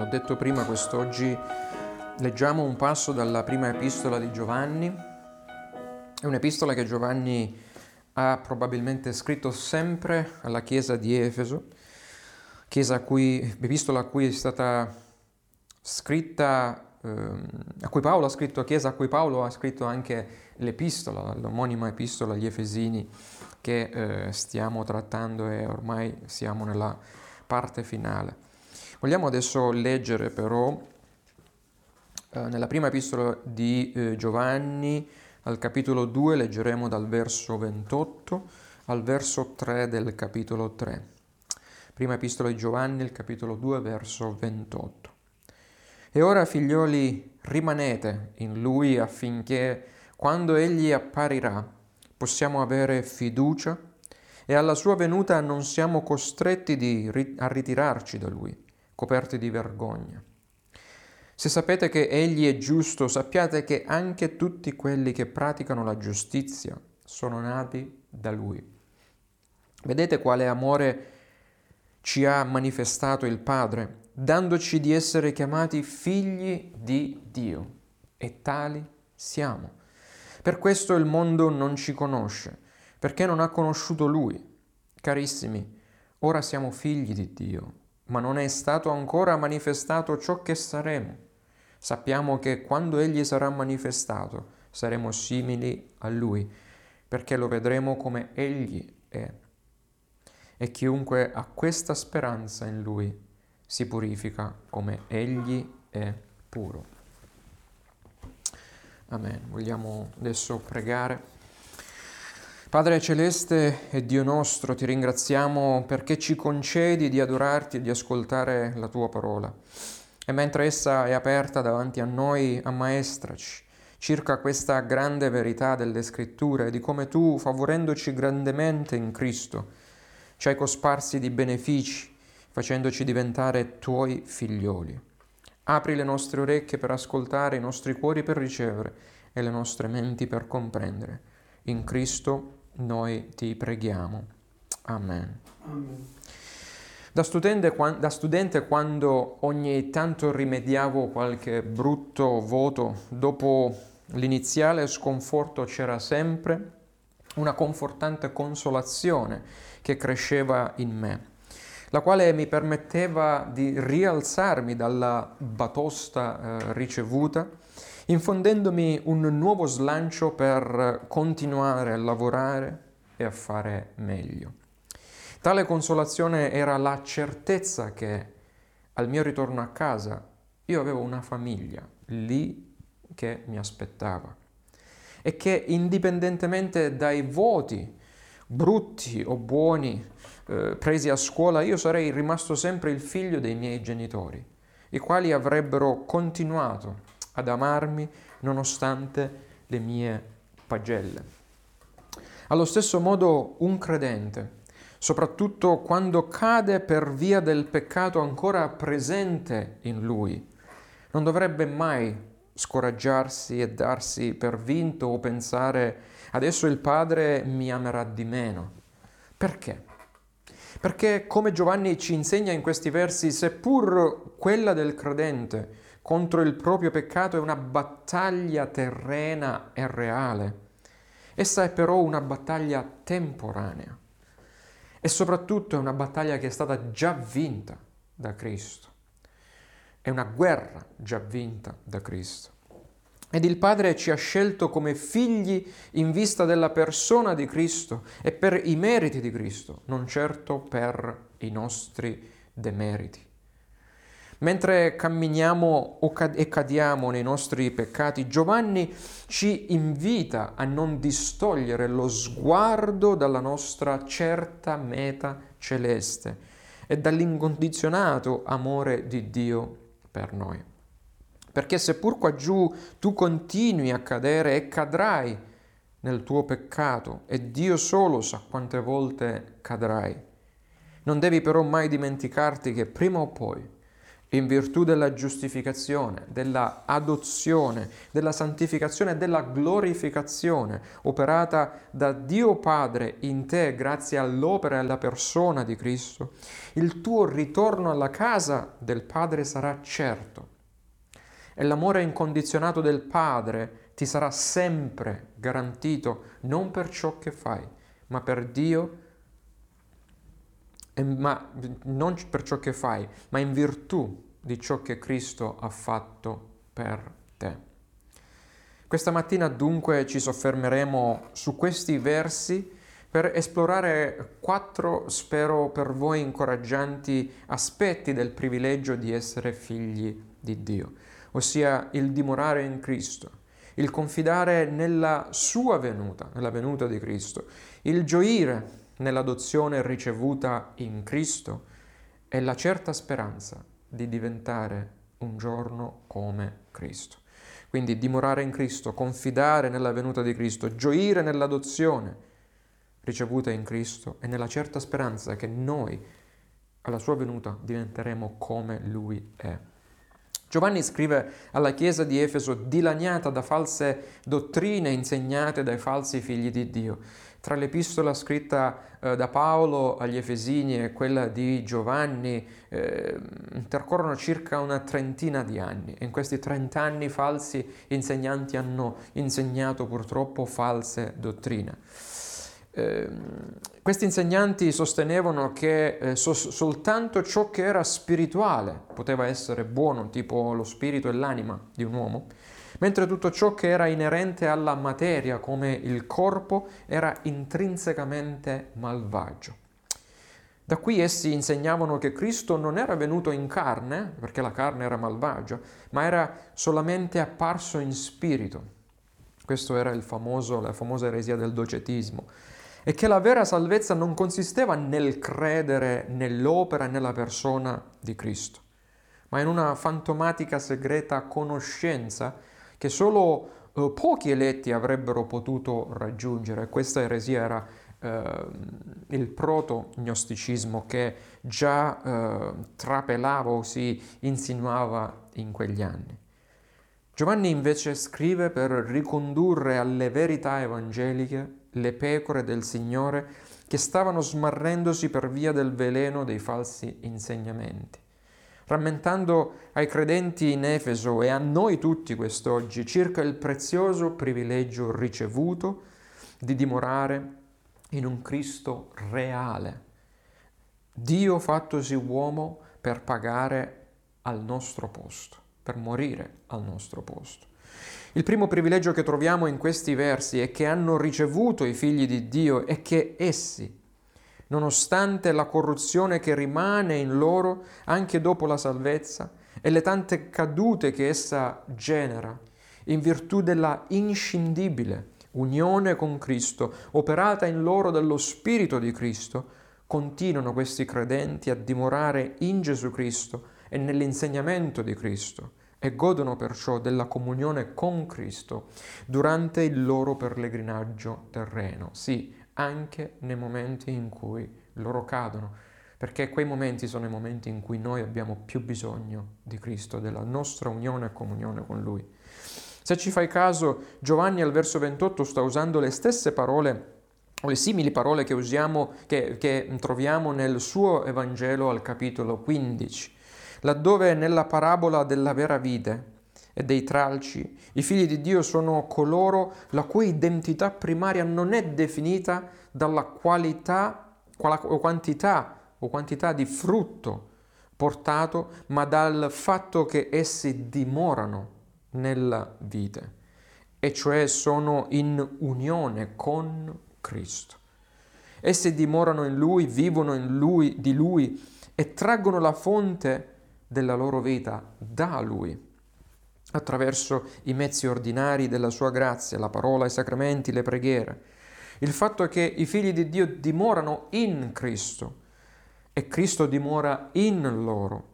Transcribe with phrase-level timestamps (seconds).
[0.00, 1.36] ho detto prima, quest'oggi
[2.18, 4.94] leggiamo un passo dalla prima epistola di Giovanni.
[6.20, 7.54] È un'epistola che Giovanni
[8.14, 11.64] ha probabilmente scritto sempre alla chiesa di Efeso,
[12.68, 14.90] chiesa a cui, epistola a cui è stata
[15.82, 17.46] scritta, ehm,
[17.82, 22.34] a cui Paolo ha scritto, chiesa a cui Paolo ha scritto anche l'epistola, l'omonima epistola
[22.34, 23.08] agli Efesini
[23.60, 26.98] che eh, stiamo trattando e ormai siamo nella
[27.46, 28.48] parte finale.
[29.00, 30.78] Vogliamo adesso leggere però
[32.32, 35.08] eh, nella prima epistola di eh, Giovanni
[35.44, 38.48] al capitolo 2, leggeremo dal verso 28
[38.84, 41.06] al verso 3 del capitolo 3.
[41.94, 45.10] Prima epistola di Giovanni, il capitolo 2, verso 28.
[46.12, 49.82] E ora, figlioli, rimanete in lui affinché,
[50.14, 51.66] quando egli apparirà,
[52.18, 53.78] possiamo avere fiducia
[54.44, 58.68] e alla sua venuta non siamo costretti di, a ritirarci da lui
[59.00, 60.22] coperti di vergogna.
[61.34, 66.78] Se sapete che Egli è giusto, sappiate che anche tutti quelli che praticano la giustizia
[67.02, 68.62] sono nati da Lui.
[69.84, 71.10] Vedete quale amore
[72.02, 77.78] ci ha manifestato il Padre, dandoci di essere chiamati figli di Dio.
[78.18, 79.78] E tali siamo.
[80.42, 82.54] Per questo il mondo non ci conosce,
[82.98, 84.58] perché non ha conosciuto Lui.
[85.00, 85.80] Carissimi,
[86.18, 87.79] ora siamo figli di Dio
[88.10, 91.16] ma non è stato ancora manifestato ciò che saremo.
[91.78, 96.48] Sappiamo che quando Egli sarà manifestato saremo simili a Lui,
[97.08, 99.32] perché lo vedremo come Egli è.
[100.56, 103.28] E chiunque ha questa speranza in Lui
[103.66, 106.12] si purifica come Egli è
[106.48, 106.84] puro.
[109.08, 109.40] Amen.
[109.48, 111.38] Vogliamo adesso pregare.
[112.70, 118.74] Padre Celeste e Dio nostro, ti ringraziamo perché ci concedi di adorarti e di ascoltare
[118.76, 119.52] la tua parola.
[120.24, 123.64] E mentre essa è aperta davanti a noi, ammaestraci
[123.98, 129.66] circa questa grande verità delle scritture e di come tu, favorendoci grandemente in Cristo,
[130.36, 132.14] ci hai cosparsi di benefici,
[132.52, 134.96] facendoci diventare tuoi figlioli.
[135.64, 138.94] Apri le nostre orecchie per ascoltare, i nostri cuori per ricevere
[139.32, 141.20] e le nostre menti per comprendere.
[141.64, 144.24] In Cristo noi ti preghiamo.
[144.82, 145.38] Amen.
[145.64, 146.08] Amen.
[147.12, 153.76] Da, studente, da studente, quando ogni tanto rimediavo qualche brutto voto, dopo
[154.12, 156.78] l'iniziale sconforto c'era sempre
[157.36, 159.42] una confortante consolazione
[159.82, 161.26] che cresceva in me,
[161.90, 167.48] la quale mi permetteva di rialzarmi dalla batosta eh, ricevuta
[168.10, 172.82] infondendomi un nuovo slancio per continuare a lavorare
[173.16, 174.54] e a fare meglio.
[175.40, 178.32] Tale consolazione era la certezza che
[178.94, 180.28] al mio ritorno a casa
[180.64, 182.74] io avevo una famiglia lì
[183.14, 184.36] che mi aspettava
[185.22, 187.96] e che indipendentemente dai voti
[188.44, 190.04] brutti o buoni
[190.48, 194.44] eh, presi a scuola, io sarei rimasto sempre il figlio dei miei genitori,
[194.88, 198.08] i quali avrebbero continuato ad amarmi
[198.40, 200.22] nonostante le mie
[200.66, 201.38] pagelle.
[202.48, 204.58] Allo stesso modo un credente,
[204.98, 210.48] soprattutto quando cade per via del peccato ancora presente in lui,
[211.12, 216.00] non dovrebbe mai scoraggiarsi e darsi per vinto o pensare
[216.32, 218.72] adesso il Padre mi amerà di meno.
[219.36, 219.84] Perché?
[220.80, 226.90] Perché come Giovanni ci insegna in questi versi, seppur quella del credente contro il proprio
[226.90, 230.68] peccato è una battaglia terrena e reale.
[231.34, 233.96] Essa è però una battaglia temporanea
[235.00, 237.78] e soprattutto è una battaglia che è stata già vinta
[238.14, 238.88] da Cristo.
[240.02, 242.58] È una guerra già vinta da Cristo.
[243.30, 248.32] Ed il Padre ci ha scelto come figli in vista della persona di Cristo e
[248.32, 253.29] per i meriti di Cristo, non certo per i nostri demeriti.
[254.42, 255.98] Mentre camminiamo
[256.34, 258.90] e cadiamo nei nostri peccati, Giovanni
[259.26, 266.38] ci invita a non distogliere lo sguardo dalla nostra certa meta celeste
[266.86, 269.76] e dall'incondizionato amore di Dio
[270.10, 270.64] per noi.
[271.52, 275.38] Perché seppur qua giù tu continui a cadere e cadrai
[276.00, 280.16] nel tuo peccato e Dio solo sa quante volte cadrai,
[281.02, 283.78] non devi però mai dimenticarti che prima o poi
[284.30, 293.16] in virtù della giustificazione, della adozione, della santificazione e della glorificazione operata da Dio Padre
[293.20, 296.32] in te grazie all'opera e alla persona di Cristo,
[296.74, 300.58] il tuo ritorno alla casa del Padre sarà certo
[301.54, 307.66] e l'amore incondizionato del Padre ti sarà sempre garantito non per ciò che fai,
[308.06, 309.08] ma per Dio
[310.94, 311.50] ma
[311.84, 317.12] non per ciò che fai, ma in virtù di ciò che Cristo ha fatto per
[317.36, 317.68] te.
[318.86, 322.78] Questa mattina dunque ci soffermeremo su questi versi
[323.10, 330.92] per esplorare quattro, spero per voi incoraggianti, aspetti del privilegio di essere figli di Dio,
[331.32, 333.30] ossia il dimorare in Cristo,
[333.74, 337.46] il confidare nella sua venuta, nella venuta di Cristo,
[337.82, 341.64] il gioire nell'adozione ricevuta in Cristo
[342.28, 347.18] e la certa speranza di diventare un giorno come Cristo.
[347.68, 352.28] Quindi dimorare in Cristo, confidare nella venuta di Cristo, gioire nell'adozione
[353.02, 356.00] ricevuta in Cristo e nella certa speranza che noi
[356.82, 359.58] alla sua venuta diventeremo come Lui è.
[360.48, 366.70] Giovanni scrive alla chiesa di Efeso dilaniata da false dottrine insegnate dai falsi figli di
[366.70, 366.98] Dio.
[367.40, 373.18] Tra l'epistola scritta eh, da Paolo agli Efesini e quella di Giovanni eh,
[373.54, 380.44] intercorrono circa una trentina di anni e in questi trent'anni falsi insegnanti hanno insegnato purtroppo
[380.44, 381.78] false dottrine.
[382.72, 383.08] Eh,
[383.82, 390.52] questi insegnanti sostenevano che eh, so- soltanto ciò che era spirituale poteva essere buono, tipo
[390.52, 392.26] lo spirito e l'anima di un uomo,
[392.80, 399.56] mentre tutto ciò che era inerente alla materia, come il corpo, era intrinsecamente malvagio.
[400.64, 404.96] Da qui essi insegnavano che Cristo non era venuto in carne, perché la carne era
[404.96, 405.58] malvagia,
[405.90, 408.78] ma era solamente apparso in spirito.
[409.44, 412.28] Questo era famoso, la famosa eresia del docetismo
[412.82, 418.60] e che la vera salvezza non consisteva nel credere nell'opera e nella persona di Cristo,
[419.30, 422.36] ma in una fantomatica segreta conoscenza
[422.80, 426.70] che solo eh, pochi eletti avrebbero potuto raggiungere.
[426.70, 427.66] Questa eresia era
[427.98, 428.46] eh,
[429.08, 436.18] il proto-gnosticismo che già eh, trapelava o si insinuava in quegli anni.
[437.14, 443.26] Giovanni invece scrive per ricondurre alle verità evangeliche le pecore del Signore
[443.68, 447.98] che stavano smarrendosi per via del veleno dei falsi insegnamenti.
[448.70, 455.82] Rammentando ai credenti in Efeso e a noi tutti quest'oggi circa il prezioso privilegio ricevuto
[456.38, 457.32] di dimorare
[457.90, 459.82] in un Cristo reale,
[460.92, 463.86] Dio fattosi uomo per pagare
[464.22, 467.46] al nostro posto, per morire al nostro posto.
[468.12, 472.28] Il primo privilegio che troviamo in questi versi è che hanno ricevuto i figli di
[472.28, 473.79] Dio e che essi,
[474.50, 480.92] nonostante la corruzione che rimane in loro anche dopo la salvezza e le tante cadute
[480.92, 482.38] che essa genera,
[482.84, 490.52] in virtù della inscindibile unione con Cristo, operata in loro dallo Spirito di Cristo, continuano
[490.52, 497.06] questi credenti a dimorare in Gesù Cristo e nell'insegnamento di Cristo e godono perciò della
[497.06, 498.66] comunione con Cristo
[499.06, 505.52] durante il loro pellegrinaggio terreno, sì, anche nei momenti in cui loro cadono,
[505.96, 510.22] perché quei momenti sono i momenti in cui noi abbiamo più bisogno di Cristo, della
[510.22, 512.06] nostra unione e comunione con Lui.
[512.82, 516.98] Se ci fai caso, Giovanni al verso 28 sta usando le stesse parole
[517.42, 523.18] o le simili parole che usiamo, che, che troviamo nel suo Evangelo al capitolo 15
[523.60, 526.18] laddove nella parabola della vera vite
[526.60, 531.64] e dei tralci i figli di Dio sono coloro la cui identità primaria non è
[531.64, 537.28] definita dalla qualità o quantità o quantità di frutto
[537.76, 541.48] portato, ma dal fatto che essi dimorano
[541.92, 543.12] nella vite,
[543.78, 547.56] e cioè sono in unione con Cristo.
[548.40, 551.42] Essi dimorano in Lui, vivono in Lui, di Lui
[551.74, 553.28] e traggono la fonte
[553.66, 555.69] della loro vita da Lui,
[556.52, 561.22] attraverso i mezzi ordinari della sua grazia, la parola, i sacramenti, le preghiere.
[561.78, 565.14] Il fatto che i figli di Dio dimorano in Cristo
[565.92, 568.10] e Cristo dimora in loro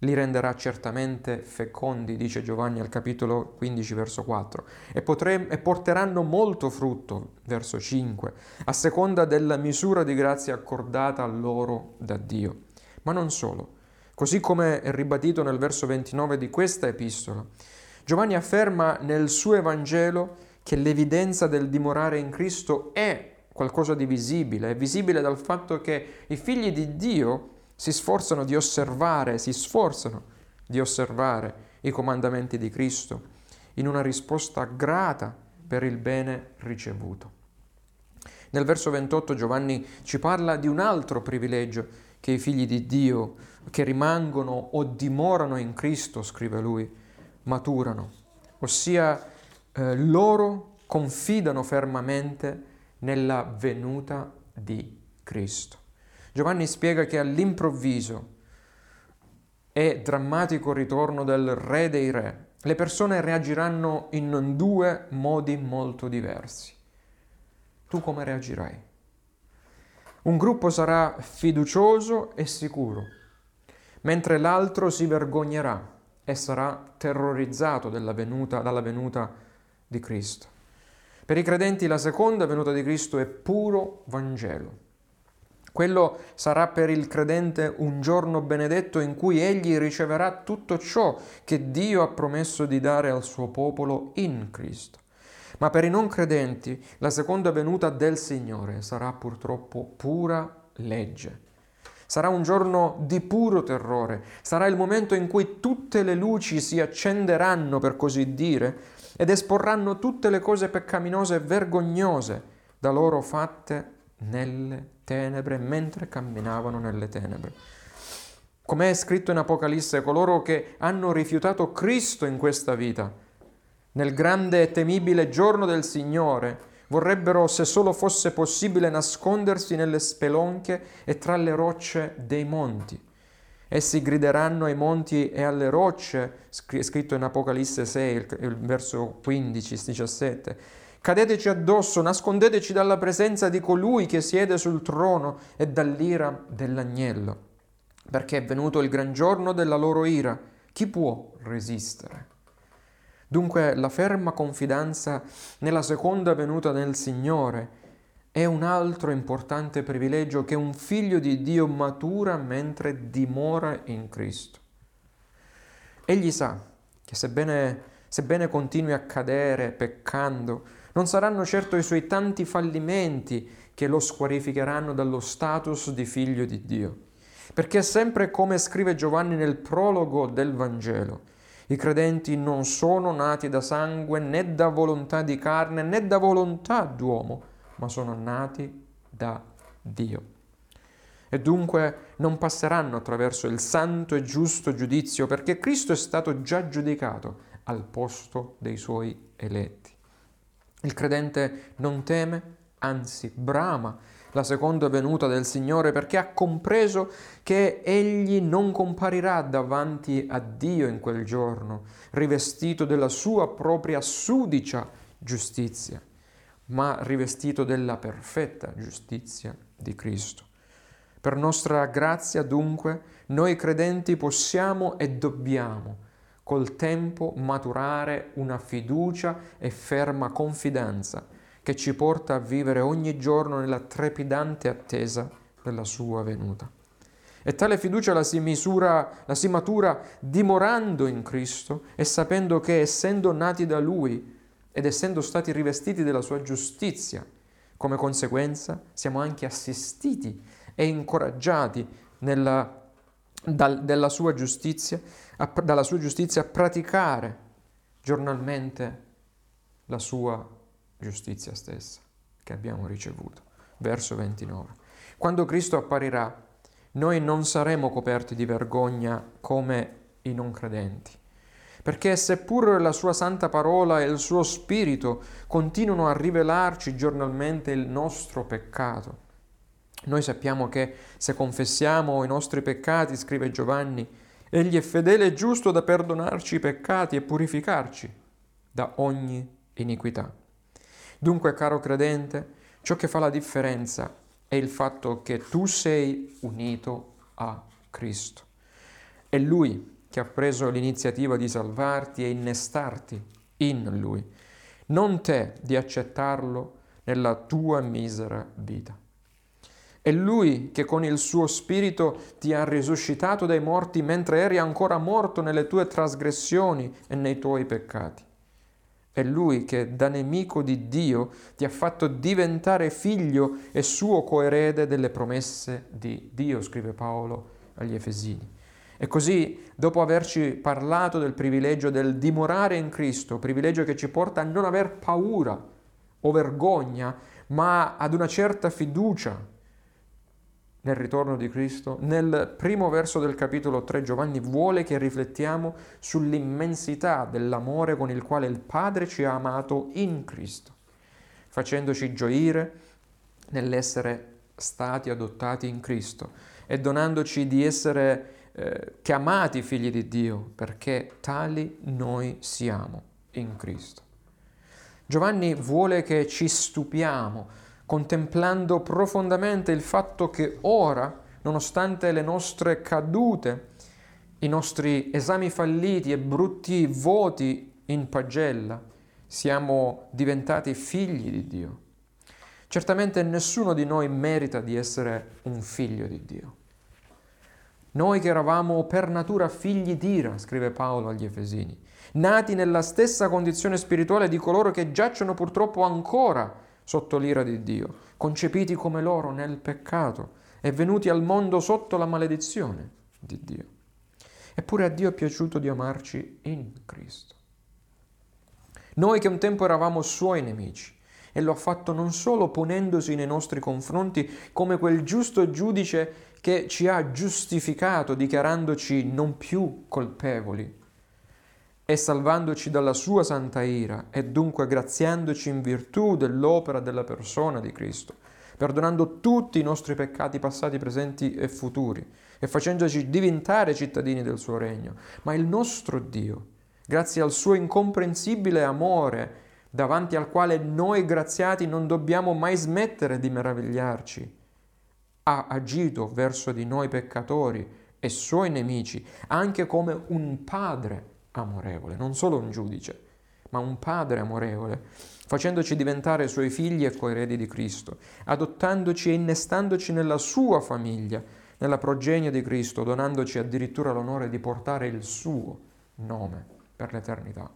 [0.00, 6.22] li renderà certamente fecondi, dice Giovanni al capitolo 15, verso 4, e, potre- e, porteranno
[6.22, 8.32] molto frutto, verso 5,
[8.64, 12.68] a seconda della misura di grazia accordata a loro da Dio.
[13.02, 13.78] Ma non solo,
[14.20, 17.42] così come è ribadito nel verso 29 di questa epistola.
[18.04, 24.72] Giovanni afferma nel suo Evangelo che l'evidenza del dimorare in Cristo è qualcosa di visibile,
[24.72, 30.22] è visibile dal fatto che i figli di Dio si sforzano di osservare, si sforzano
[30.66, 33.22] di osservare i comandamenti di Cristo
[33.76, 35.34] in una risposta grata
[35.66, 37.30] per il bene ricevuto.
[38.50, 43.48] Nel verso 28 Giovanni ci parla di un altro privilegio che i figli di Dio
[43.70, 46.90] che rimangono o dimorano in Cristo, scrive lui,
[47.44, 48.10] maturano,
[48.58, 49.24] ossia
[49.72, 52.64] eh, loro confidano fermamente
[52.98, 55.78] nella venuta di Cristo.
[56.32, 58.38] Giovanni spiega che all'improvviso
[59.72, 66.74] e drammatico ritorno del Re dei Re, le persone reagiranno in due modi molto diversi.
[67.88, 68.88] Tu come reagirai?
[70.22, 73.06] Un gruppo sarà fiducioso e sicuro,
[74.02, 79.30] mentre l'altro si vergognerà e sarà terrorizzato venuta, dalla venuta
[79.86, 80.46] di Cristo.
[81.24, 84.88] Per i credenti la seconda venuta di Cristo è puro Vangelo.
[85.72, 91.70] Quello sarà per il credente un giorno benedetto in cui egli riceverà tutto ciò che
[91.70, 94.98] Dio ha promesso di dare al suo popolo in Cristo.
[95.58, 101.48] Ma per i non credenti la seconda venuta del Signore sarà purtroppo pura legge.
[102.10, 106.80] Sarà un giorno di puro terrore, sarà il momento in cui tutte le luci si
[106.80, 108.78] accenderanno, per così dire,
[109.16, 112.42] ed esporranno tutte le cose peccaminose e vergognose
[112.80, 113.92] da loro fatte
[114.28, 117.52] nelle tenebre mentre camminavano nelle tenebre.
[118.66, 123.08] Come è scritto in Apocalisse, coloro che hanno rifiutato Cristo in questa vita,
[123.92, 130.82] nel grande e temibile giorno del Signore, Vorrebbero, se solo fosse possibile, nascondersi nelle spelonche
[131.04, 133.00] e tra le rocce dei monti.
[133.68, 140.56] Essi grideranno ai monti e alle rocce, scritto in Apocalisse 6, il, verso 15-17.
[141.00, 147.38] Cadeteci addosso, nascondeteci dalla presenza di colui che siede sul trono e dall'ira dell'agnello,
[148.10, 150.36] perché è venuto il gran giorno della loro ira.
[150.72, 152.26] Chi può resistere?
[153.32, 155.22] Dunque la ferma confidenza
[155.58, 157.68] nella seconda venuta del Signore
[158.32, 164.58] è un altro importante privilegio che un figlio di Dio matura mentre dimora in Cristo.
[166.06, 166.60] Egli sa
[167.04, 173.86] che sebbene, sebbene continui a cadere peccando, non saranno certo i suoi tanti fallimenti che
[173.86, 176.96] lo squalificheranno dallo status di figlio di Dio.
[177.54, 181.29] Perché sempre come scrive Giovanni nel prologo del Vangelo,
[181.70, 186.82] i credenti non sono nati da sangue né da volontà di carne né da volontà
[186.82, 187.42] d'uomo,
[187.76, 189.40] ma sono nati da
[189.80, 190.22] Dio.
[191.28, 196.66] E dunque non passeranno attraverso il santo e giusto giudizio perché Cristo è stato già
[196.66, 199.92] giudicato al posto dei suoi eletti.
[200.82, 203.96] Il credente non teme, anzi brama
[204.32, 207.10] la seconda venuta del Signore perché ha compreso
[207.42, 214.88] che egli non comparirà davanti a Dio in quel giorno, rivestito della sua propria sudicia
[215.18, 216.00] giustizia,
[216.66, 220.44] ma rivestito della perfetta giustizia di Cristo.
[221.20, 226.08] Per nostra grazia, dunque, noi credenti possiamo e dobbiamo
[226.42, 231.38] col tempo maturare una fiducia e ferma confidenza
[231.70, 235.30] che ci porta a vivere ogni giorno nella trepidante attesa
[235.62, 236.68] della sua venuta.
[237.42, 242.80] E tale fiducia la si, misura, la si matura dimorando in Cristo e sapendo che
[242.80, 244.36] essendo nati da Lui
[244.72, 247.24] ed essendo stati rivestiti della sua giustizia,
[247.76, 250.42] come conseguenza siamo anche assistiti
[250.74, 251.86] e incoraggiati
[252.18, 252.90] nella,
[253.44, 255.00] dal, sua giustizia,
[255.36, 257.38] a, dalla sua giustizia a praticare
[258.02, 259.02] giornalmente
[259.86, 260.58] la sua
[261.00, 262.00] giustizia stessa
[262.42, 263.42] che abbiamo ricevuto.
[263.78, 264.68] Verso 29.
[265.16, 266.48] Quando Cristo apparirà,
[266.92, 271.12] noi non saremo coperti di vergogna come i non credenti,
[271.82, 277.86] perché seppur la sua santa parola e il suo spirito continuano a rivelarci giornalmente il
[277.86, 279.28] nostro peccato,
[280.04, 284.08] noi sappiamo che se confessiamo i nostri peccati, scrive Giovanni,
[284.48, 288.12] Egli è fedele e giusto da perdonarci i peccati e purificarci
[288.70, 290.34] da ogni iniquità.
[291.22, 292.48] Dunque, caro credente,
[292.80, 294.16] ciò che fa la differenza
[294.48, 298.44] è il fatto che tu sei unito a Cristo.
[299.28, 303.22] È Lui che ha preso l'iniziativa di salvarti e innestarti
[303.58, 304.26] in Lui,
[304.86, 308.98] non te di accettarlo nella tua misera vita.
[310.00, 314.96] È Lui che con il suo Spirito ti ha risuscitato dai morti mentre eri ancora
[314.96, 318.28] morto nelle tue trasgressioni e nei tuoi peccati.
[319.12, 324.86] È Lui che da nemico di Dio ti ha fatto diventare figlio e suo coerede
[324.86, 328.58] delle promesse di Dio, scrive Paolo agli Efesini.
[328.96, 334.42] E così, dopo averci parlato del privilegio del dimorare in Cristo, privilegio che ci porta
[334.42, 335.60] a non aver paura
[336.20, 337.16] o vergogna,
[337.48, 339.58] ma ad una certa fiducia
[340.82, 347.26] nel ritorno di Cristo, nel primo verso del capitolo 3 Giovanni vuole che riflettiamo sull'immensità
[347.30, 350.74] dell'amore con il quale il Padre ci ha amato in Cristo,
[351.48, 352.72] facendoci gioire
[353.50, 356.32] nell'essere stati adottati in Cristo
[356.66, 364.02] e donandoci di essere eh, chiamati figli di Dio, perché tali noi siamo in Cristo.
[365.04, 367.48] Giovanni vuole che ci stupiamo
[367.90, 373.70] contemplando profondamente il fatto che ora, nonostante le nostre cadute,
[374.38, 378.80] i nostri esami falliti e brutti voti in pagella,
[379.26, 381.78] siamo diventati figli di Dio.
[382.68, 386.56] Certamente nessuno di noi merita di essere un figlio di Dio.
[387.90, 391.76] Noi che eravamo per natura figli d'ira, scrive Paolo agli Efesini,
[392.12, 397.94] nati nella stessa condizione spirituale di coloro che giacciono purtroppo ancora sotto l'ira di Dio,
[398.16, 403.64] concepiti come loro nel peccato e venuti al mondo sotto la maledizione di Dio.
[404.56, 407.36] Eppure a Dio è piaciuto di amarci in Cristo.
[408.94, 410.92] Noi che un tempo eravamo suoi nemici,
[411.30, 416.66] e lo ha fatto non solo ponendosi nei nostri confronti come quel giusto giudice che
[416.66, 420.79] ci ha giustificato dichiarandoci non più colpevoli,
[421.90, 427.72] e salvandoci dalla sua santa ira e dunque graziandoci in virtù dell'opera della persona di
[427.72, 428.14] Cristo,
[428.56, 434.56] perdonando tutti i nostri peccati passati, presenti e futuri e facendoci diventare cittadini del suo
[434.56, 434.94] regno.
[435.22, 436.46] Ma il nostro Dio,
[436.86, 439.32] grazie al suo incomprensibile amore,
[439.68, 444.36] davanti al quale noi graziati non dobbiamo mai smettere di meravigliarci,
[445.24, 452.14] ha agito verso di noi peccatori e suoi nemici anche come un padre amorevole, non
[452.14, 453.08] solo un giudice,
[453.50, 454.82] ma un padre amorevole,
[455.26, 461.22] facendoci diventare suoi figli e coeredi di Cristo, adottandoci e innestandoci nella sua famiglia,
[461.58, 465.58] nella progenie di Cristo, donandoci addirittura l'onore di portare il suo
[465.96, 467.50] nome per l'eternità.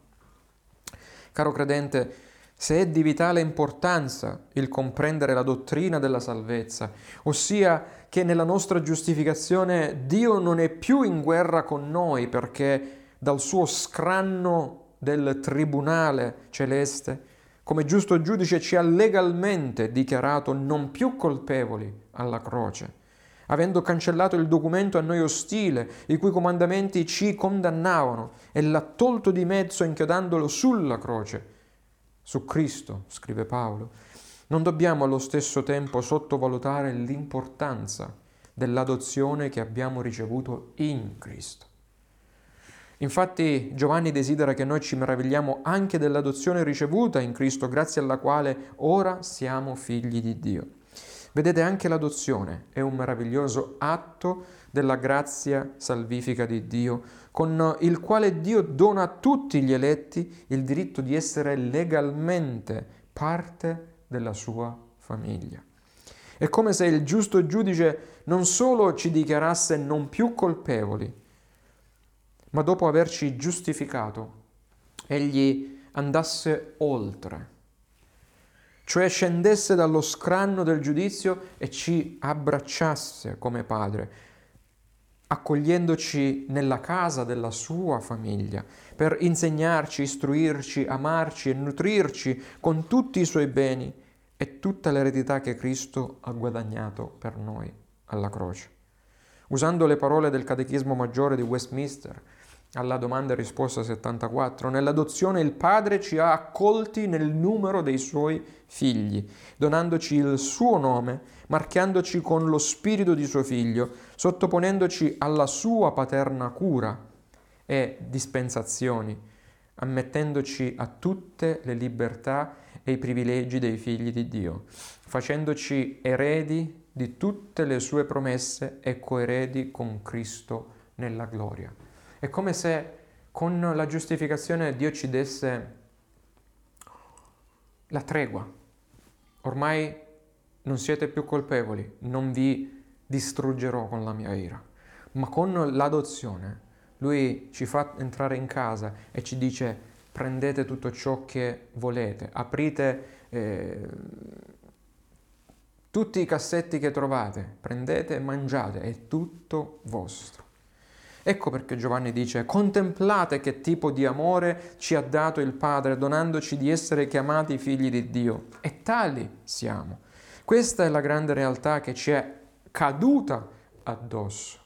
[1.33, 2.15] Caro credente,
[2.55, 6.93] se è di vitale importanza il comprendere la dottrina della salvezza,
[7.25, 13.41] ossia che nella nostra giustificazione Dio non è più in guerra con noi perché dal
[13.41, 17.25] suo scranno del tribunale celeste,
[17.63, 22.93] come giusto giudice ci ha legalmente dichiarato non più colpevoli alla croce,
[23.47, 29.31] avendo cancellato il documento a noi ostile, i cui comandamenti ci condannavano, e l'ha tolto
[29.31, 31.53] di mezzo inchiodandolo sulla croce.
[32.21, 33.91] Su Cristo, scrive Paolo,
[34.49, 38.15] non dobbiamo allo stesso tempo sottovalutare l'importanza
[38.53, 41.73] dell'adozione che abbiamo ricevuto in Cristo.
[42.99, 48.73] Infatti Giovanni desidera che noi ci meravigliamo anche dell'adozione ricevuta in Cristo, grazie alla quale
[48.77, 50.67] ora siamo figli di Dio.
[51.33, 57.03] Vedete, anche l'adozione è un meraviglioso atto della grazia salvifica di Dio,
[57.33, 63.95] con il quale Dio dona a tutti gli eletti il diritto di essere legalmente parte
[64.07, 65.61] della sua famiglia.
[66.39, 71.13] È come se il giusto giudice non solo ci dichiarasse non più colpevoli,
[72.55, 74.43] ma dopo averci giustificato,
[75.07, 77.49] egli andasse oltre,
[78.85, 84.11] cioè scendesse dallo scranno del giudizio e ci abbracciasse come padre,
[85.27, 88.65] accogliendoci nella casa della sua famiglia,
[88.95, 93.93] per insegnarci, istruirci, amarci e nutrirci con tutti i suoi beni
[94.37, 97.73] e tutta l'eredità che Cristo ha guadagnato per noi
[98.07, 98.71] alla croce.
[99.49, 102.23] Usando le parole del Catechismo Maggiore di Westminster,
[102.75, 104.69] alla domanda e risposta 74.
[104.69, 111.21] Nell'adozione il Padre ci ha accolti nel numero dei suoi figli, donandoci il suo nome,
[111.49, 116.99] marchiandoci con lo spirito di suo figlio, sottoponendoci alla sua paterna cura
[117.65, 119.19] e dispensazioni,
[119.77, 127.17] ammettendoci a tutte le libertà e i privilegi dei figli di Dio, facendoci eredi di
[127.17, 131.84] tutte le sue promesse e coeredi con Cristo nella gloria.
[132.25, 132.91] È come se
[133.33, 135.75] con la giustificazione Dio ci desse
[137.89, 138.51] la tregua.
[139.43, 139.95] Ormai
[140.63, 144.59] non siete più colpevoli, non vi distruggerò con la mia ira.
[145.13, 146.61] Ma con l'adozione
[146.97, 149.79] lui ci fa entrare in casa e ci dice
[150.11, 153.89] prendete tutto ciò che volete, aprite eh,
[155.91, 160.44] tutti i cassetti che trovate, prendete e mangiate, è tutto vostro.
[161.27, 166.59] Ecco perché Giovanni dice, contemplate che tipo di amore ci ha dato il Padre, donandoci
[166.59, 168.49] di essere chiamati figli di Dio.
[168.61, 170.01] E tali siamo.
[170.45, 173.49] Questa è la grande realtà che ci è caduta
[173.85, 174.59] addosso.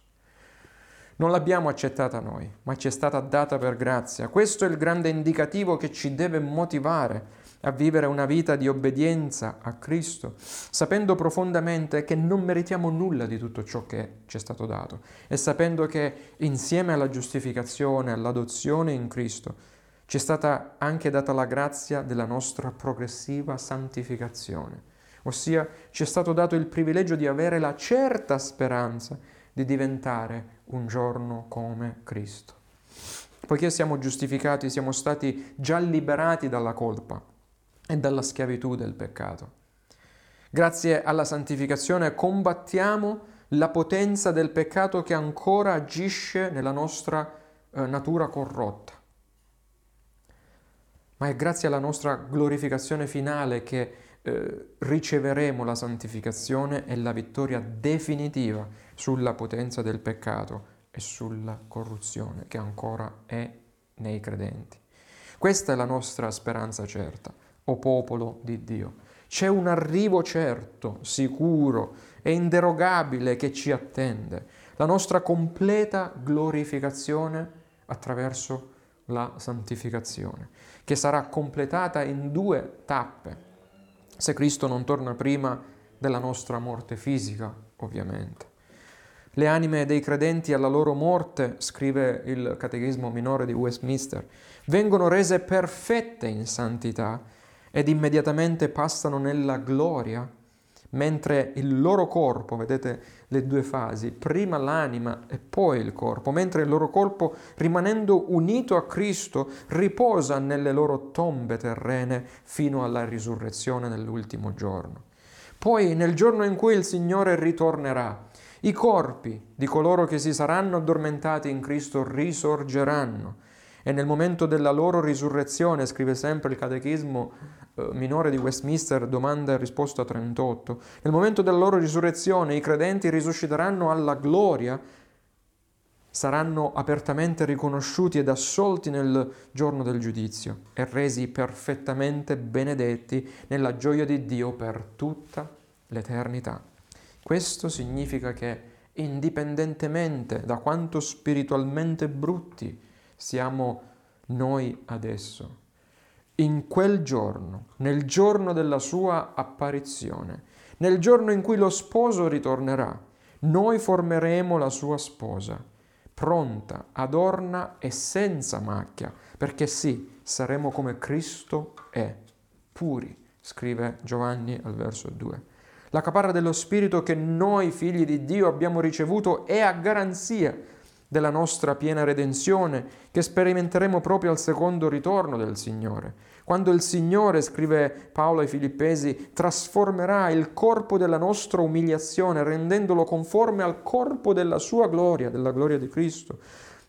[1.17, 4.27] Non l'abbiamo accettata noi, ma ci è stata data per grazia.
[4.27, 9.59] Questo è il grande indicativo che ci deve motivare a vivere una vita di obbedienza
[9.61, 14.67] a Cristo, sapendo profondamente che non meritiamo nulla di tutto ciò che ci è stato
[14.67, 21.33] dato e sapendo che insieme alla giustificazione, all'adozione in Cristo, ci è stata anche data
[21.33, 24.83] la grazia della nostra progressiva santificazione,
[25.25, 29.19] ossia ci è stato dato il privilegio di avere la certa speranza
[29.53, 32.55] di diventare un giorno come Cristo.
[33.47, 37.37] Poiché siamo giustificati, siamo stati già liberati dalla colpa
[37.91, 39.57] e dalla schiavitù del peccato.
[40.51, 47.35] Grazie alla santificazione combattiamo la potenza del peccato che ancora agisce nella nostra
[47.71, 48.93] eh, natura corrotta.
[51.17, 57.61] Ma è grazie alla nostra glorificazione finale che eh, riceveremo la santificazione e la vittoria
[57.61, 63.51] definitiva sulla potenza del peccato e sulla corruzione che ancora è
[63.95, 64.79] nei credenti.
[65.39, 69.07] Questa è la nostra speranza certa o popolo di Dio.
[69.29, 77.51] C'è un arrivo certo, sicuro e inderogabile che ci attende, la nostra completa glorificazione
[77.87, 78.77] attraverso
[79.07, 80.49] la santificazione,
[80.85, 83.47] che sarà completata in due tappe,
[84.17, 85.61] se Cristo non torna prima
[85.99, 88.47] della nostra morte fisica, ovviamente.
[89.33, 94.27] Le anime dei credenti alla loro morte, scrive il Catechismo minore di Westminster,
[94.67, 97.23] vengono rese perfette in santità
[97.71, 100.29] ed immediatamente passano nella gloria,
[100.91, 106.63] mentre il loro corpo, vedete le due fasi, prima l'anima e poi il corpo, mentre
[106.63, 113.89] il loro corpo, rimanendo unito a Cristo, riposa nelle loro tombe terrene fino alla risurrezione
[113.89, 115.05] nell'ultimo giorno.
[115.59, 118.27] Poi, nel giorno in cui il Signore ritornerà,
[118.61, 123.47] i corpi di coloro che si saranno addormentati in Cristo risorgeranno
[123.89, 127.33] e nel momento della loro risurrezione, scrive sempre il Catechismo
[127.75, 133.09] eh, minore di Westminster, domanda e risposta 38, nel momento della loro risurrezione i credenti
[133.09, 134.79] risusciteranno alla gloria,
[136.11, 144.05] saranno apertamente riconosciuti ed assolti nel giorno del giudizio e resi perfettamente benedetti nella gioia
[144.05, 145.49] di Dio per tutta
[145.87, 146.63] l'eternità.
[147.23, 148.61] Questo significa che
[148.93, 152.85] indipendentemente da quanto spiritualmente brutti
[153.19, 153.83] siamo
[154.27, 155.57] noi adesso.
[156.37, 160.45] In quel giorno, nel giorno della sua apparizione,
[160.79, 163.07] nel giorno in cui lo sposo ritornerà,
[163.41, 165.63] noi formeremo la sua sposa,
[166.15, 172.15] pronta, adorna e senza macchia, perché sì, saremo come Cristo è,
[172.73, 175.43] puri, scrive Giovanni al verso 2.
[175.91, 180.57] La caparra dello Spirito che noi figli di Dio abbiamo ricevuto è a garanzia
[181.09, 186.15] della nostra piena redenzione che sperimenteremo proprio al secondo ritorno del Signore.
[186.45, 193.63] Quando il Signore, scrive Paolo ai Filippesi, trasformerà il corpo della nostra umiliazione rendendolo conforme
[193.63, 196.39] al corpo della sua gloria, della gloria di Cristo,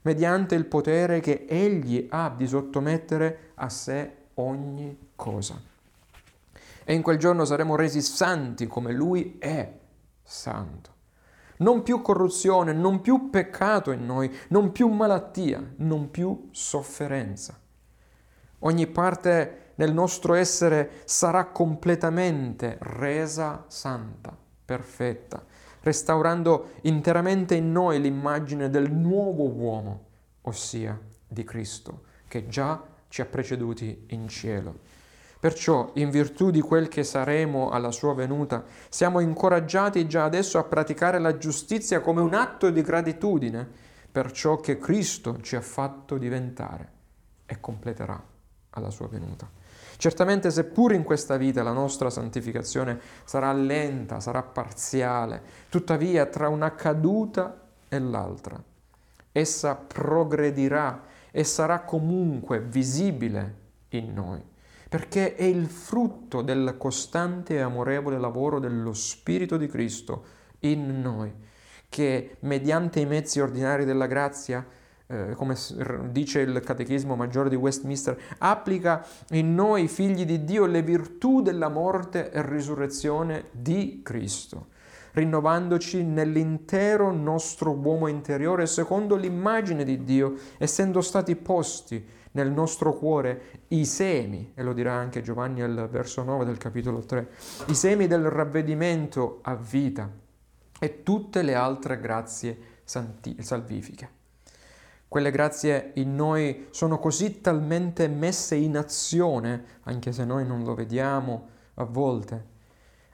[0.02, 5.60] mediante il potere che Egli ha di sottomettere a sé ogni cosa.
[6.84, 9.72] E in quel giorno saremo resi santi come Lui è
[10.24, 10.98] santo
[11.60, 17.60] non più corruzione, non più peccato in noi, non più malattia, non più sofferenza.
[18.60, 25.44] Ogni parte nel nostro essere sarà completamente resa santa, perfetta,
[25.82, 30.06] restaurando interamente in noi l'immagine del nuovo uomo,
[30.42, 34.80] ossia di Cristo, che già ci ha preceduti in cielo.
[35.40, 40.66] Perciò, in virtù di quel che saremo alla sua venuta, siamo incoraggiati già adesso a
[40.66, 43.66] praticare la giustizia come un atto di gratitudine
[44.12, 46.92] per ciò che Cristo ci ha fatto diventare
[47.46, 48.22] e completerà
[48.72, 49.50] alla sua venuta.
[49.96, 56.76] Certamente, seppur in questa vita la nostra santificazione sarà lenta, sarà parziale, tuttavia tra una
[56.76, 58.62] caduta e l'altra,
[59.32, 63.56] essa progredirà e sarà comunque visibile
[63.90, 64.58] in noi
[64.90, 70.26] perché è il frutto del costante e amorevole lavoro dello Spirito di Cristo
[70.62, 71.32] in noi,
[71.88, 74.66] che mediante i mezzi ordinari della grazia
[75.12, 75.56] eh, come
[76.12, 81.68] dice il Catechismo Maggiore di Westminster, applica in noi, figli di Dio, le virtù della
[81.68, 84.68] morte e risurrezione di Cristo,
[85.14, 93.64] rinnovandoci nell'intero nostro uomo interiore secondo l'immagine di Dio, essendo stati posti nel nostro cuore
[93.70, 97.30] i semi, e lo dirà anche Giovanni al verso 9 del capitolo 3,
[97.68, 100.10] i semi del ravvedimento a vita
[100.80, 104.18] e tutte le altre grazie santi- salvifiche.
[105.08, 110.76] Quelle grazie in noi sono così talmente messe in azione, anche se noi non lo
[110.76, 112.58] vediamo a volte,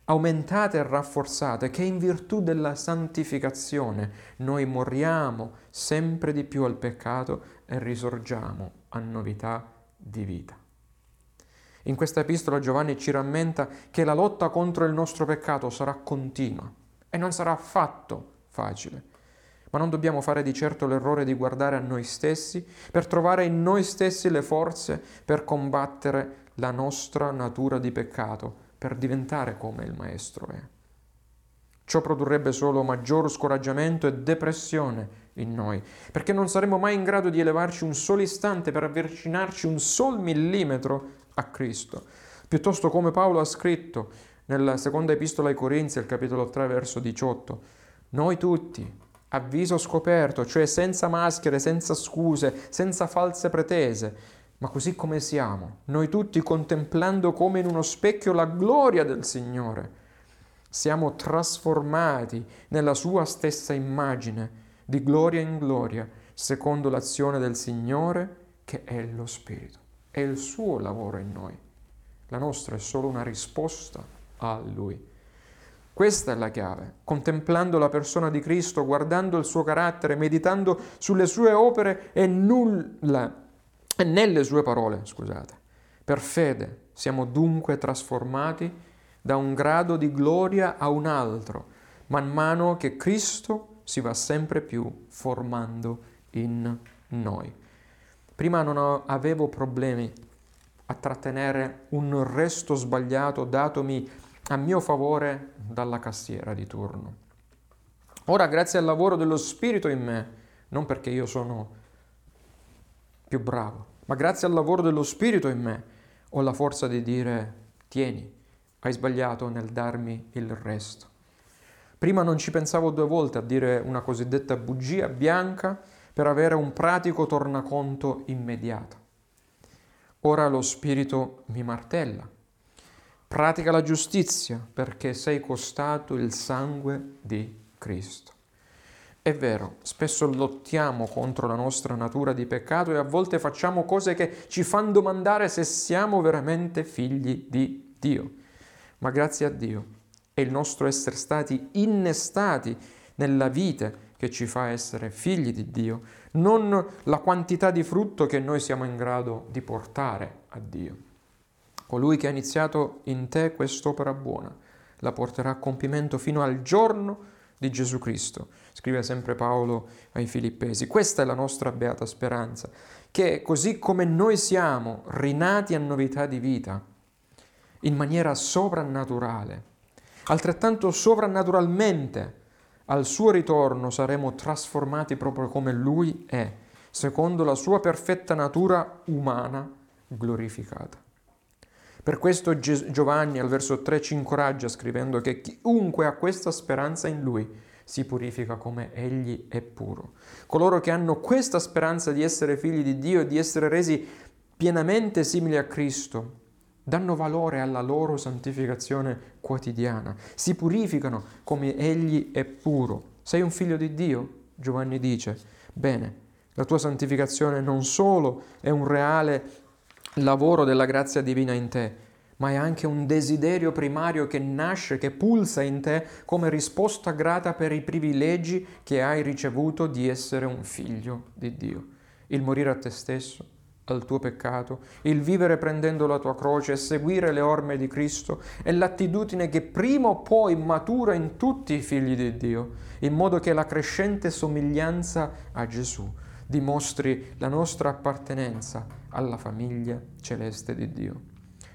[0.03, 7.43] aumentate e rafforzate, che in virtù della santificazione noi moriamo sempre di più al peccato
[7.65, 10.57] e risorgiamo a novità di vita.
[11.83, 16.71] In questa epistola Giovanni ci rammenta che la lotta contro il nostro peccato sarà continua
[17.09, 19.13] e non sarà affatto facile
[19.75, 23.61] ma non dobbiamo fare di certo l'errore di guardare a noi stessi per trovare in
[23.61, 29.93] noi stessi le forze per combattere la nostra natura di peccato, per diventare come il
[29.93, 30.74] Maestro è.
[31.85, 37.29] Ciò produrrebbe solo maggior scoraggiamento e depressione in noi, perché non saremmo mai in grado
[37.29, 42.03] di elevarci un solo istante per avvicinarci un sol millimetro a Cristo.
[42.47, 44.09] Piuttosto come Paolo ha scritto
[44.45, 47.61] nella seconda epistola ai Corinzi, al capitolo 3, verso 18,
[48.09, 54.15] noi tutti, a viso scoperto, cioè senza maschere, senza scuse, senza false pretese,
[54.59, 60.03] ma così come siamo, noi tutti contemplando come in uno specchio la gloria del Signore,
[60.75, 68.35] siamo trasformati nella sua stessa immagine, di gloria in gloria, secondo l'azione del Signore
[68.65, 69.79] che è lo Spirito.
[70.11, 71.57] È il suo lavoro in noi.
[72.27, 74.03] La nostra è solo una risposta
[74.39, 75.01] a Lui.
[75.93, 81.25] Questa è la chiave, contemplando la persona di Cristo, guardando il suo carattere, meditando sulle
[81.25, 83.33] sue opere e nulla,
[84.05, 85.53] nelle sue parole, scusate.
[86.03, 88.93] Per fede siamo dunque trasformati
[89.25, 91.65] da un grado di gloria a un altro,
[92.07, 95.99] man mano che Cristo si va sempre più formando
[96.33, 97.51] in noi.
[98.35, 100.13] Prima non avevo problemi
[100.85, 104.07] a trattenere un resto sbagliato datomi
[104.49, 107.15] a mio favore dalla cassiera di turno.
[108.25, 110.29] Ora, grazie al lavoro dello Spirito in me,
[110.67, 111.69] non perché io sono
[113.27, 115.83] più bravo, ma grazie al lavoro dello Spirito in me,
[116.29, 117.53] ho la forza di dire,
[117.87, 118.34] tieni,
[118.85, 121.07] hai sbagliato nel darmi il resto.
[121.97, 125.79] Prima non ci pensavo due volte a dire una cosiddetta bugia bianca
[126.13, 128.97] per avere un pratico tornaconto immediato.
[130.21, 132.27] Ora lo Spirito mi martella
[133.27, 138.31] pratica la giustizia perché sei costato il sangue di Cristo.
[139.21, 144.13] È vero, spesso lottiamo contro la nostra natura di peccato e a volte facciamo cose
[144.13, 148.31] che ci fanno domandare se siamo veramente figli di Dio.
[149.05, 149.85] Ma grazie a Dio
[150.33, 152.75] è il nostro essere stati innestati
[153.17, 158.39] nella vite che ci fa essere figli di Dio, non la quantità di frutto che
[158.39, 160.97] noi siamo in grado di portare a Dio.
[161.85, 164.51] Colui che ha iniziato in te quest'opera buona
[164.99, 170.87] la porterà a compimento fino al giorno di Gesù Cristo, scrive sempre Paolo ai Filippesi.
[170.87, 172.69] Questa è la nostra beata speranza,
[173.11, 176.93] che così come noi siamo rinati a novità di vita,
[177.85, 179.63] in maniera sovrannaturale,
[180.25, 182.43] altrettanto sovrannaturalmente
[182.85, 186.51] al suo ritorno saremo trasformati proprio come Lui è,
[186.91, 189.67] secondo la sua perfetta natura umana
[190.07, 191.01] glorificata.
[192.03, 197.21] Per questo Giovanni al verso 3 ci incoraggia scrivendo che chiunque ha questa speranza in
[197.21, 200.13] lui si purifica come egli è puro.
[200.45, 204.07] Coloro che hanno questa speranza di essere figli di Dio e di essere resi
[204.57, 206.43] pienamente simili a Cristo,
[206.87, 213.13] danno valore alla loro santificazione quotidiana, si purificano come egli è puro.
[213.23, 214.29] Sei un figlio di Dio?
[214.53, 215.37] Giovanni dice.
[215.73, 216.13] Bene,
[216.53, 219.63] la tua santificazione non solo è un reale
[220.15, 221.95] lavoro della grazia divina in te,
[222.37, 227.53] ma è anche un desiderio primario che nasce, che pulsa in te come risposta grata
[227.53, 231.87] per i privilegi che hai ricevuto di essere un figlio di Dio.
[232.27, 233.45] Il morire a te stesso,
[233.85, 238.41] al tuo peccato, il vivere prendendo la tua croce e seguire le orme di Cristo
[238.63, 243.39] è l'attitudine che prima o poi matura in tutti i figli di Dio, in modo
[243.39, 246.11] che la crescente somiglianza a Gesù
[246.47, 251.21] dimostri la nostra appartenenza alla famiglia celeste di Dio.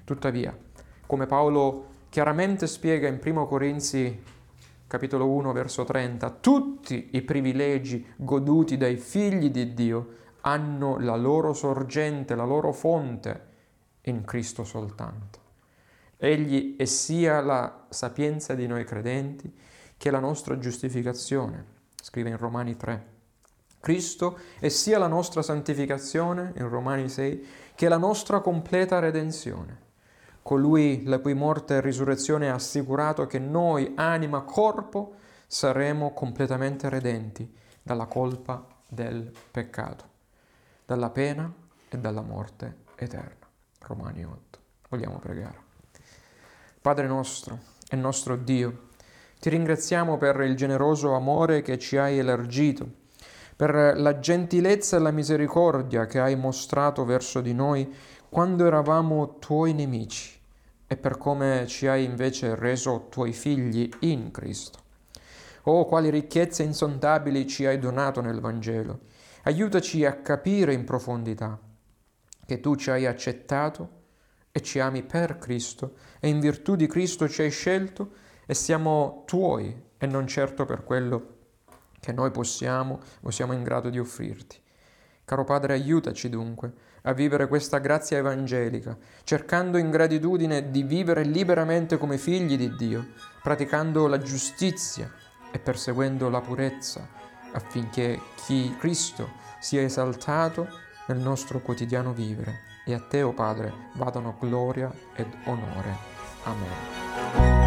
[0.03, 0.57] Tuttavia,
[1.05, 4.23] come Paolo chiaramente spiega in 1 Corinzi
[4.87, 11.53] capitolo 1 verso 30, tutti i privilegi goduti dai figli di Dio hanno la loro
[11.53, 13.49] sorgente, la loro fonte
[14.01, 15.39] in Cristo soltanto.
[16.17, 19.51] Egli è sia la sapienza di noi credenti
[19.97, 21.65] che la nostra giustificazione,
[22.01, 23.05] scrive in Romani 3.
[23.79, 29.89] Cristo è sia la nostra santificazione, in Romani 6, che la nostra completa redenzione.
[30.43, 35.15] Colui la cui morte e risurrezione ha assicurato che noi, anima, corpo,
[35.47, 37.51] saremo completamente redenti
[37.81, 40.05] dalla colpa del peccato,
[40.91, 41.49] dalla pena
[41.87, 43.47] e dalla morte eterna.
[43.79, 44.59] Romani 8.
[44.89, 45.57] Vogliamo pregare.
[46.81, 48.89] Padre nostro e nostro Dio,
[49.39, 52.89] ti ringraziamo per il generoso amore che ci hai elargito,
[53.55, 57.89] per la gentilezza e la misericordia che hai mostrato verso di noi
[58.27, 60.37] quando eravamo tuoi nemici
[60.87, 64.79] e per come ci hai invece reso tuoi figli in Cristo.
[65.63, 68.99] Oh, quali ricchezze insondabili ci hai donato nel Vangelo.
[69.43, 71.59] Aiutaci a capire in profondità
[72.45, 73.99] che tu ci hai accettato
[74.51, 78.11] e ci ami per Cristo e in virtù di Cristo ci hai scelto
[78.45, 81.37] e siamo tuoi e non certo per quello
[81.99, 84.59] che noi possiamo o siamo in grado di offrirti.
[85.23, 86.73] Caro Padre, aiutaci dunque
[87.03, 93.07] a vivere questa grazia evangelica, cercando in gratitudine di vivere liberamente come figli di Dio,
[93.41, 95.09] praticando la giustizia
[95.51, 97.07] e perseguendo la purezza,
[97.53, 100.67] affinché chi Cristo sia esaltato
[101.07, 105.95] nel nostro quotidiano vivere e a te, o oh Padre, vadano gloria ed onore.
[106.43, 107.60] Amen.